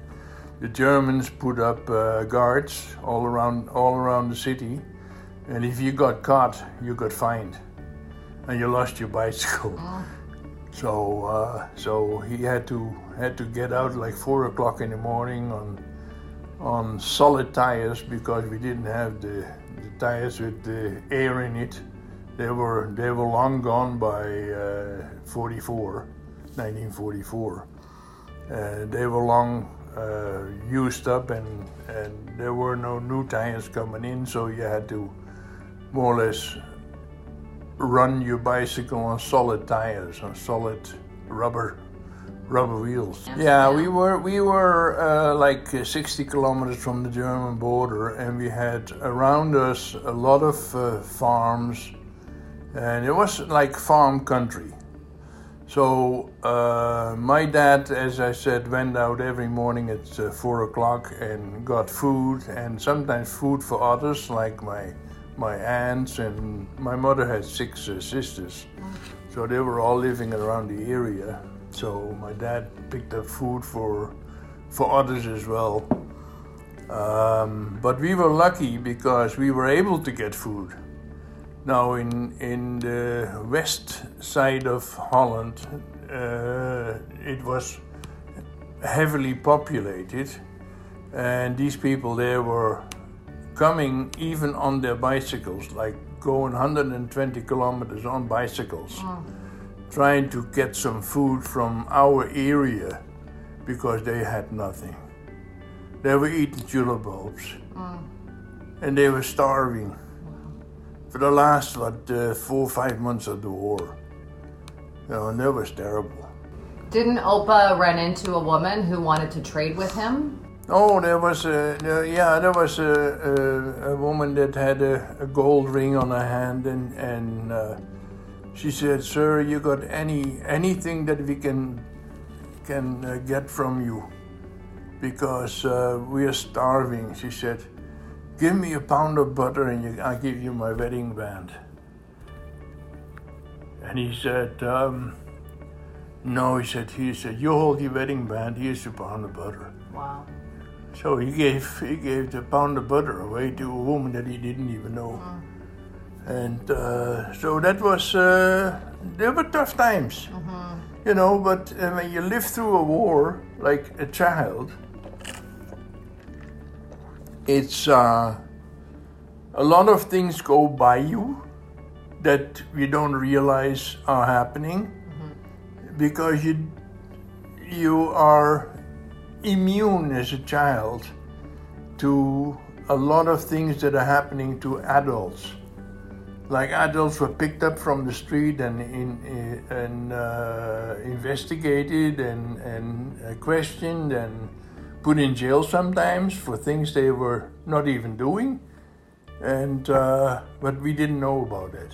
the 0.60 0.68
Germans 0.68 1.30
put 1.30 1.58
up 1.58 1.88
uh, 1.88 2.24
guards 2.24 2.96
all 3.02 3.24
around 3.24 3.68
all 3.70 3.94
around 3.94 4.28
the 4.28 4.36
city, 4.36 4.80
and 5.48 5.64
if 5.64 5.80
you 5.80 5.92
got 5.92 6.22
caught, 6.22 6.62
you 6.82 6.94
got 6.94 7.12
fined, 7.12 7.56
and 8.48 8.58
you 8.58 8.66
lost 8.66 8.98
your 8.98 9.08
bicycle. 9.08 9.74
Oh. 9.78 10.04
So 10.78 11.24
uh, 11.24 11.66
so 11.74 12.20
he 12.20 12.36
had 12.44 12.68
to 12.68 12.94
had 13.18 13.36
to 13.38 13.44
get 13.44 13.72
out 13.72 13.96
like 13.96 14.14
four 14.14 14.46
o'clock 14.46 14.80
in 14.80 14.90
the 14.90 14.96
morning 14.96 15.50
on 15.50 15.82
on 16.60 17.00
solid 17.00 17.52
tires 17.52 18.00
because 18.00 18.44
we 18.44 18.58
didn't 18.58 18.84
have 18.84 19.20
the, 19.20 19.44
the 19.82 19.90
tires 19.98 20.38
with 20.38 20.62
the 20.62 21.02
air 21.10 21.42
in 21.42 21.56
it. 21.56 21.80
They 22.36 22.50
were 22.50 22.92
they 22.94 23.10
were 23.10 23.26
long 23.26 23.60
gone 23.60 23.98
by 23.98 24.22
uh, 24.22 25.02
44, 25.24 26.06
1944. 26.54 27.66
Uh, 28.50 28.86
they 28.86 29.06
were 29.08 29.24
long 29.24 29.66
uh, 29.96 30.46
used 30.70 31.08
up 31.08 31.30
and 31.30 31.68
and 31.88 32.38
there 32.38 32.54
were 32.54 32.76
no 32.76 33.00
new 33.00 33.26
tires 33.26 33.68
coming 33.68 34.04
in, 34.04 34.24
so 34.24 34.46
you 34.46 34.62
had 34.62 34.88
to 34.90 35.10
more 35.90 36.14
or 36.14 36.24
less 36.24 36.56
run 37.78 38.20
your 38.22 38.38
bicycle 38.38 38.98
on 39.00 39.18
solid 39.18 39.66
tires, 39.66 40.20
on 40.22 40.34
solid 40.34 40.88
rubber 41.28 41.78
rubber 42.48 42.80
wheels. 42.80 43.28
Yeah, 43.36 43.70
we 43.70 43.88
were 43.88 44.18
we 44.18 44.40
were 44.40 45.00
uh, 45.00 45.34
like 45.34 45.68
60 45.68 46.24
kilometers 46.24 46.76
from 46.76 47.02
the 47.02 47.10
German 47.10 47.56
border, 47.56 48.16
and 48.16 48.38
we 48.38 48.48
had 48.48 48.90
around 49.02 49.54
us 49.54 49.94
a 49.94 50.12
lot 50.12 50.42
of 50.42 50.74
uh, 50.74 51.00
farms, 51.02 51.92
and 52.74 53.04
it 53.04 53.12
was 53.12 53.40
like 53.40 53.76
farm 53.76 54.24
country. 54.24 54.72
So 55.66 56.30
uh, 56.42 57.14
my 57.18 57.44
dad, 57.44 57.90
as 57.90 58.20
I 58.20 58.32
said, 58.32 58.68
went 58.68 58.96
out 58.96 59.20
every 59.20 59.48
morning 59.48 59.90
at 59.90 60.18
uh, 60.18 60.30
four 60.30 60.62
o'clock 60.62 61.12
and 61.20 61.62
got 61.66 61.90
food, 61.90 62.48
and 62.48 62.80
sometimes 62.80 63.30
food 63.30 63.62
for 63.62 63.82
others, 63.82 64.30
like 64.30 64.62
my 64.62 64.94
my 65.38 65.56
aunts 65.56 66.18
and 66.18 66.66
my 66.78 66.96
mother 66.96 67.26
had 67.26 67.44
six 67.44 67.88
uh, 67.88 68.00
sisters, 68.00 68.66
so 69.30 69.46
they 69.46 69.60
were 69.60 69.80
all 69.80 69.96
living 69.96 70.34
around 70.34 70.68
the 70.68 70.84
area. 70.90 71.40
So 71.70 72.16
my 72.20 72.32
dad 72.32 72.70
picked 72.90 73.14
up 73.14 73.26
food 73.26 73.64
for 73.64 74.14
for 74.68 74.90
others 74.92 75.26
as 75.26 75.46
well. 75.46 75.86
Um, 76.90 77.78
but 77.82 78.00
we 78.00 78.14
were 78.14 78.30
lucky 78.30 78.78
because 78.78 79.36
we 79.36 79.50
were 79.50 79.68
able 79.68 79.98
to 80.00 80.10
get 80.10 80.34
food. 80.34 80.74
Now 81.64 81.94
in 81.94 82.32
in 82.40 82.80
the 82.80 83.44
west 83.48 84.02
side 84.20 84.66
of 84.66 84.92
Holland, 84.94 85.60
uh, 86.10 86.98
it 87.24 87.44
was 87.44 87.78
heavily 88.82 89.34
populated, 89.34 90.28
and 91.12 91.56
these 91.56 91.76
people 91.76 92.14
there 92.16 92.42
were 92.42 92.82
coming 93.58 94.10
even 94.18 94.54
on 94.54 94.80
their 94.80 94.94
bicycles, 94.94 95.72
like 95.72 95.96
going 96.20 96.52
120 96.52 97.42
kilometers 97.42 98.06
on 98.06 98.26
bicycles. 98.26 99.00
Oh 99.00 99.24
trying 99.90 100.28
to 100.30 100.44
get 100.54 100.76
some 100.76 101.00
food 101.00 101.42
from 101.42 101.86
our 101.90 102.28
area 102.30 103.02
because 103.64 104.02
they 104.02 104.18
had 104.18 104.52
nothing. 104.52 104.94
They 106.02 106.14
were 106.14 106.28
eating 106.28 106.64
tulip 106.66 107.02
bulbs 107.02 107.54
mm. 107.74 107.98
and 108.82 108.96
they 108.96 109.08
were 109.08 109.22
starving 109.22 109.98
for 111.08 111.18
the 111.18 111.30
last, 111.30 111.76
what, 111.76 112.10
uh, 112.10 112.34
four 112.34 112.64
or 112.64 112.70
five 112.70 113.00
months 113.00 113.26
of 113.26 113.40
the 113.40 113.50
war. 113.50 113.96
You 115.08 115.14
know, 115.14 115.28
and 115.28 115.40
that 115.40 115.50
was 115.50 115.70
terrible. 115.70 116.28
Didn't 116.90 117.18
Opa 117.18 117.78
run 117.78 117.98
into 117.98 118.34
a 118.34 118.42
woman 118.42 118.82
who 118.82 119.00
wanted 119.00 119.30
to 119.32 119.42
trade 119.42 119.76
with 119.76 119.94
him? 119.94 120.47
Oh, 120.70 121.00
there 121.00 121.18
was 121.18 121.46
a 121.46 121.78
yeah, 122.06 122.38
there 122.38 122.52
was 122.52 122.78
a, 122.78 122.84
a, 122.84 123.92
a 123.92 123.96
woman 123.96 124.34
that 124.34 124.54
had 124.54 124.82
a, 124.82 125.16
a, 125.18 125.26
gold 125.26 125.70
ring 125.70 125.96
on 125.96 126.10
her 126.10 126.26
hand, 126.26 126.66
and 126.66 126.92
and 126.98 127.52
uh, 127.52 127.76
she 128.52 128.70
said, 128.70 129.02
"Sir, 129.02 129.40
you 129.40 129.60
got 129.60 129.82
any 129.84 130.42
anything 130.44 131.06
that 131.06 131.22
we 131.22 131.36
can 131.36 131.82
can 132.66 133.02
uh, 133.02 133.16
get 133.24 133.48
from 133.48 133.80
you 133.80 134.04
because 135.00 135.64
uh, 135.64 135.98
we 136.06 136.26
are 136.26 136.34
starving." 136.34 137.14
She 137.14 137.30
said, 137.30 137.64
"Give 138.38 138.54
me 138.54 138.74
a 138.74 138.80
pound 138.80 139.16
of 139.16 139.34
butter 139.34 139.70
and 139.70 139.82
you, 139.82 140.02
I'll 140.02 140.20
give 140.20 140.42
you 140.42 140.52
my 140.52 140.72
wedding 140.72 141.14
band." 141.14 141.50
And 143.88 143.98
he 143.98 144.14
said, 144.14 144.62
um, 144.62 145.16
no, 146.24 146.58
he 146.58 146.66
said, 146.66 146.90
he 146.90 147.14
said, 147.14 147.40
you 147.40 147.52
hold 147.52 147.80
your 147.80 147.92
wedding 147.92 148.26
band, 148.26 148.58
here's 148.58 148.84
a 148.84 148.90
pound 148.90 149.24
of 149.24 149.32
butter. 149.32 149.72
Wow. 149.94 150.26
So 151.00 151.16
he 151.16 151.30
gave 151.30 151.78
he 151.80 151.96
gave 151.96 152.32
the 152.32 152.42
pound 152.42 152.76
of 152.76 152.88
butter 152.88 153.20
away 153.20 153.52
to 153.52 153.70
a 153.70 153.82
woman 153.90 154.12
that 154.12 154.26
he 154.26 154.36
didn't 154.36 154.70
even 154.74 154.94
know. 154.94 155.22
And 156.26 156.70
uh, 156.70 157.32
so 157.32 157.58
that 157.60 157.80
was, 157.80 158.14
uh, 158.14 158.78
they 159.16 159.30
were 159.30 159.44
tough 159.44 159.76
times. 159.76 160.28
You 161.06 161.14
know, 161.14 161.38
but 161.38 161.72
uh, 161.72 161.92
when 161.92 162.12
you 162.12 162.20
live 162.20 162.44
through 162.44 162.76
a 162.76 162.82
war 162.82 163.42
like 163.58 163.94
a 163.98 164.06
child, 164.06 164.72
it's 167.46 167.88
uh, 167.88 168.36
a 169.54 169.64
lot 169.64 169.88
of 169.88 170.02
things 170.02 170.42
go 170.42 170.68
by 170.68 170.96
you 170.98 171.42
that 172.22 172.60
we 172.74 172.86
don't 172.86 173.14
realize 173.14 173.96
are 174.06 174.26
happening 174.26 174.90
because 175.96 176.44
you 176.44 176.70
you 177.70 178.08
are 178.10 178.77
immune 179.42 180.12
as 180.12 180.32
a 180.32 180.38
child 180.38 181.06
to 181.98 182.58
a 182.88 182.94
lot 182.94 183.28
of 183.28 183.44
things 183.44 183.80
that 183.80 183.94
are 183.94 184.04
happening 184.04 184.58
to 184.60 184.80
adults. 184.80 185.52
Like 186.48 186.70
adults 186.70 187.20
were 187.20 187.28
picked 187.28 187.62
up 187.62 187.78
from 187.78 188.06
the 188.06 188.12
street 188.12 188.60
and 188.60 188.80
in, 188.80 189.64
and 189.68 190.12
uh, 190.12 190.94
investigated 191.04 192.20
and 192.20 192.56
and 192.58 193.20
uh, 193.22 193.34
questioned 193.34 194.12
and 194.12 194.48
put 195.02 195.18
in 195.18 195.34
jail 195.34 195.62
sometimes 195.62 196.32
for 196.32 196.56
things 196.56 196.94
they 196.94 197.10
were 197.10 197.50
not 197.66 197.86
even 197.86 198.16
doing, 198.16 198.60
and 199.42 199.90
uh, 199.90 200.40
but 200.60 200.80
we 200.80 200.94
didn't 200.94 201.20
know 201.20 201.42
about 201.42 201.74
it. 201.74 201.92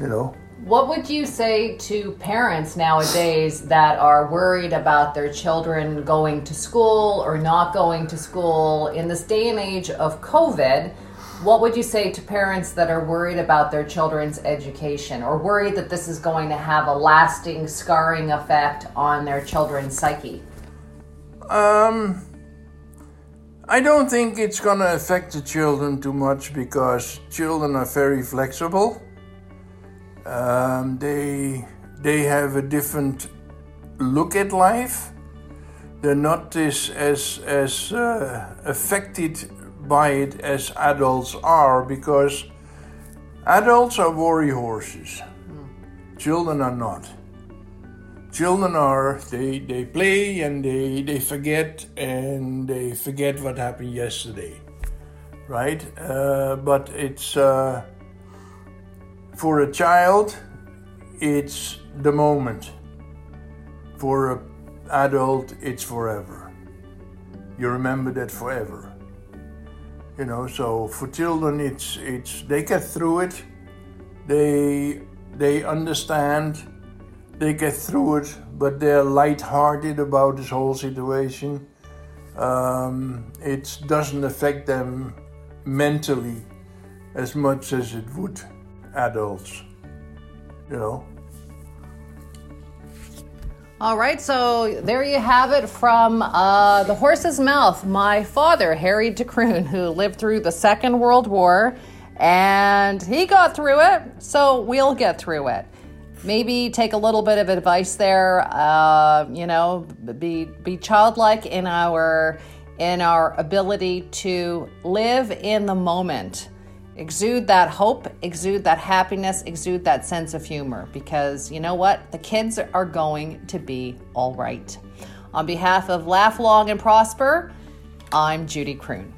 You 0.00 0.08
know. 0.08 0.34
What 0.62 0.88
would 0.88 1.10
you 1.10 1.26
say 1.26 1.76
to 1.78 2.12
parents 2.12 2.76
nowadays 2.76 3.66
that 3.66 3.98
are 3.98 4.30
worried 4.30 4.72
about 4.72 5.12
their 5.12 5.30
children 5.32 6.04
going 6.04 6.44
to 6.44 6.54
school 6.54 7.22
or 7.26 7.36
not 7.36 7.74
going 7.74 8.06
to 8.06 8.16
school 8.16 8.86
in 8.88 9.08
this 9.08 9.24
day 9.24 9.50
and 9.50 9.58
age 9.58 9.90
of 9.90 10.20
COVID? 10.22 10.92
What 11.42 11.60
would 11.60 11.76
you 11.76 11.82
say 11.82 12.12
to 12.12 12.22
parents 12.22 12.72
that 12.72 12.88
are 12.88 13.04
worried 13.04 13.38
about 13.38 13.72
their 13.72 13.84
children's 13.84 14.38
education 14.38 15.22
or 15.22 15.36
worried 15.38 15.74
that 15.74 15.90
this 15.90 16.08
is 16.08 16.18
going 16.18 16.48
to 16.48 16.56
have 16.56 16.86
a 16.86 16.94
lasting 16.94 17.66
scarring 17.66 18.30
effect 18.30 18.86
on 18.94 19.24
their 19.24 19.44
children's 19.44 19.98
psyche? 19.98 20.42
Um, 21.50 22.24
I 23.68 23.80
don't 23.80 24.08
think 24.08 24.38
it's 24.38 24.60
going 24.60 24.78
to 24.78 24.94
affect 24.94 25.32
the 25.32 25.42
children 25.42 26.00
too 26.00 26.12
much 26.12 26.54
because 26.54 27.20
children 27.28 27.74
are 27.74 27.84
very 27.84 28.22
flexible. 28.22 29.02
Um, 30.26 30.98
they 30.98 31.66
they 32.00 32.22
have 32.22 32.56
a 32.56 32.62
different 32.62 33.28
look 33.98 34.34
at 34.36 34.52
life. 34.52 35.10
They're 36.00 36.14
not 36.14 36.56
as 36.56 36.90
as 36.90 37.40
as 37.46 37.92
uh, 37.92 38.54
affected 38.64 39.50
by 39.86 40.10
it 40.10 40.40
as 40.40 40.72
adults 40.76 41.34
are 41.42 41.84
because 41.84 42.44
adults 43.46 43.98
are 43.98 44.10
worry 44.10 44.50
horses. 44.50 45.22
Children 46.18 46.62
are 46.62 46.76
not. 46.76 47.08
Children 48.32 48.74
are 48.76 49.20
they 49.30 49.58
they 49.58 49.84
play 49.84 50.40
and 50.40 50.64
they 50.64 51.02
they 51.02 51.20
forget 51.20 51.86
and 51.96 52.66
they 52.66 52.94
forget 52.94 53.40
what 53.40 53.58
happened 53.58 53.92
yesterday, 53.94 54.54
right? 55.48 55.84
Uh, 55.98 56.56
but 56.56 56.88
it's. 56.90 57.36
Uh, 57.36 57.82
for 59.36 59.60
a 59.60 59.72
child, 59.72 60.36
it's 61.20 61.78
the 62.02 62.12
moment. 62.12 62.70
For 63.98 64.32
an 64.32 64.40
adult, 64.90 65.54
it's 65.60 65.82
forever. 65.82 66.52
You 67.58 67.68
remember 67.68 68.12
that 68.12 68.30
forever. 68.30 68.92
You 70.18 70.26
know, 70.26 70.46
so 70.46 70.86
for 70.88 71.08
children, 71.08 71.60
it's 71.60 71.96
it's 71.96 72.42
they 72.42 72.62
get 72.62 72.84
through 72.84 73.20
it. 73.20 73.42
They 74.26 75.02
they 75.36 75.64
understand. 75.64 76.62
They 77.38 77.52
get 77.54 77.74
through 77.74 78.16
it, 78.16 78.36
but 78.58 78.78
they're 78.78 79.02
light-hearted 79.02 79.98
about 79.98 80.36
this 80.36 80.50
whole 80.50 80.74
situation. 80.74 81.66
Um, 82.36 83.32
it 83.42 83.78
doesn't 83.88 84.22
affect 84.22 84.66
them 84.66 85.14
mentally 85.64 86.46
as 87.16 87.34
much 87.34 87.72
as 87.72 87.94
it 87.94 88.08
would 88.14 88.40
adults, 88.94 89.62
you 90.70 90.76
know. 90.76 91.06
All 93.80 93.98
right, 93.98 94.20
so 94.20 94.80
there 94.82 95.04
you 95.04 95.18
have 95.18 95.50
it 95.50 95.68
from 95.68 96.22
uh, 96.22 96.84
the 96.84 96.94
horse's 96.94 97.40
mouth. 97.40 97.84
My 97.84 98.22
father, 98.22 98.74
Harry 98.74 99.10
de 99.10 99.24
Kroon, 99.24 99.66
who 99.66 99.88
lived 99.88 100.16
through 100.16 100.40
the 100.40 100.52
Second 100.52 100.98
World 100.98 101.26
War, 101.26 101.76
and 102.16 103.02
he 103.02 103.26
got 103.26 103.54
through 103.54 103.80
it, 103.80 104.02
so 104.20 104.60
we'll 104.60 104.94
get 104.94 105.18
through 105.18 105.48
it. 105.48 105.66
Maybe 106.22 106.70
take 106.70 106.94
a 106.94 106.96
little 106.96 107.20
bit 107.20 107.38
of 107.38 107.48
advice 107.48 107.96
there. 107.96 108.46
Uh, 108.48 109.28
you 109.30 109.46
know, 109.46 109.86
be 110.18 110.46
be 110.46 110.78
childlike 110.78 111.44
in 111.44 111.66
our 111.66 112.38
in 112.78 113.02
our 113.02 113.38
ability 113.38 114.02
to 114.12 114.68
live 114.84 115.30
in 115.30 115.66
the 115.66 115.74
moment 115.74 116.48
exude 116.96 117.46
that 117.46 117.70
hope, 117.70 118.08
exude 118.22 118.64
that 118.64 118.78
happiness, 118.78 119.42
exude 119.42 119.84
that 119.84 120.04
sense 120.04 120.34
of 120.34 120.44
humor 120.44 120.88
because 120.92 121.50
you 121.50 121.60
know 121.60 121.74
what? 121.74 122.10
The 122.12 122.18
kids 122.18 122.58
are 122.58 122.84
going 122.84 123.46
to 123.46 123.58
be 123.58 123.96
all 124.14 124.34
right. 124.34 124.76
On 125.32 125.46
behalf 125.46 125.88
of 125.90 126.06
Laugh 126.06 126.38
Long 126.38 126.70
and 126.70 126.78
Prosper, 126.78 127.52
I'm 128.12 128.46
Judy 128.46 128.74
Croon. 128.74 129.13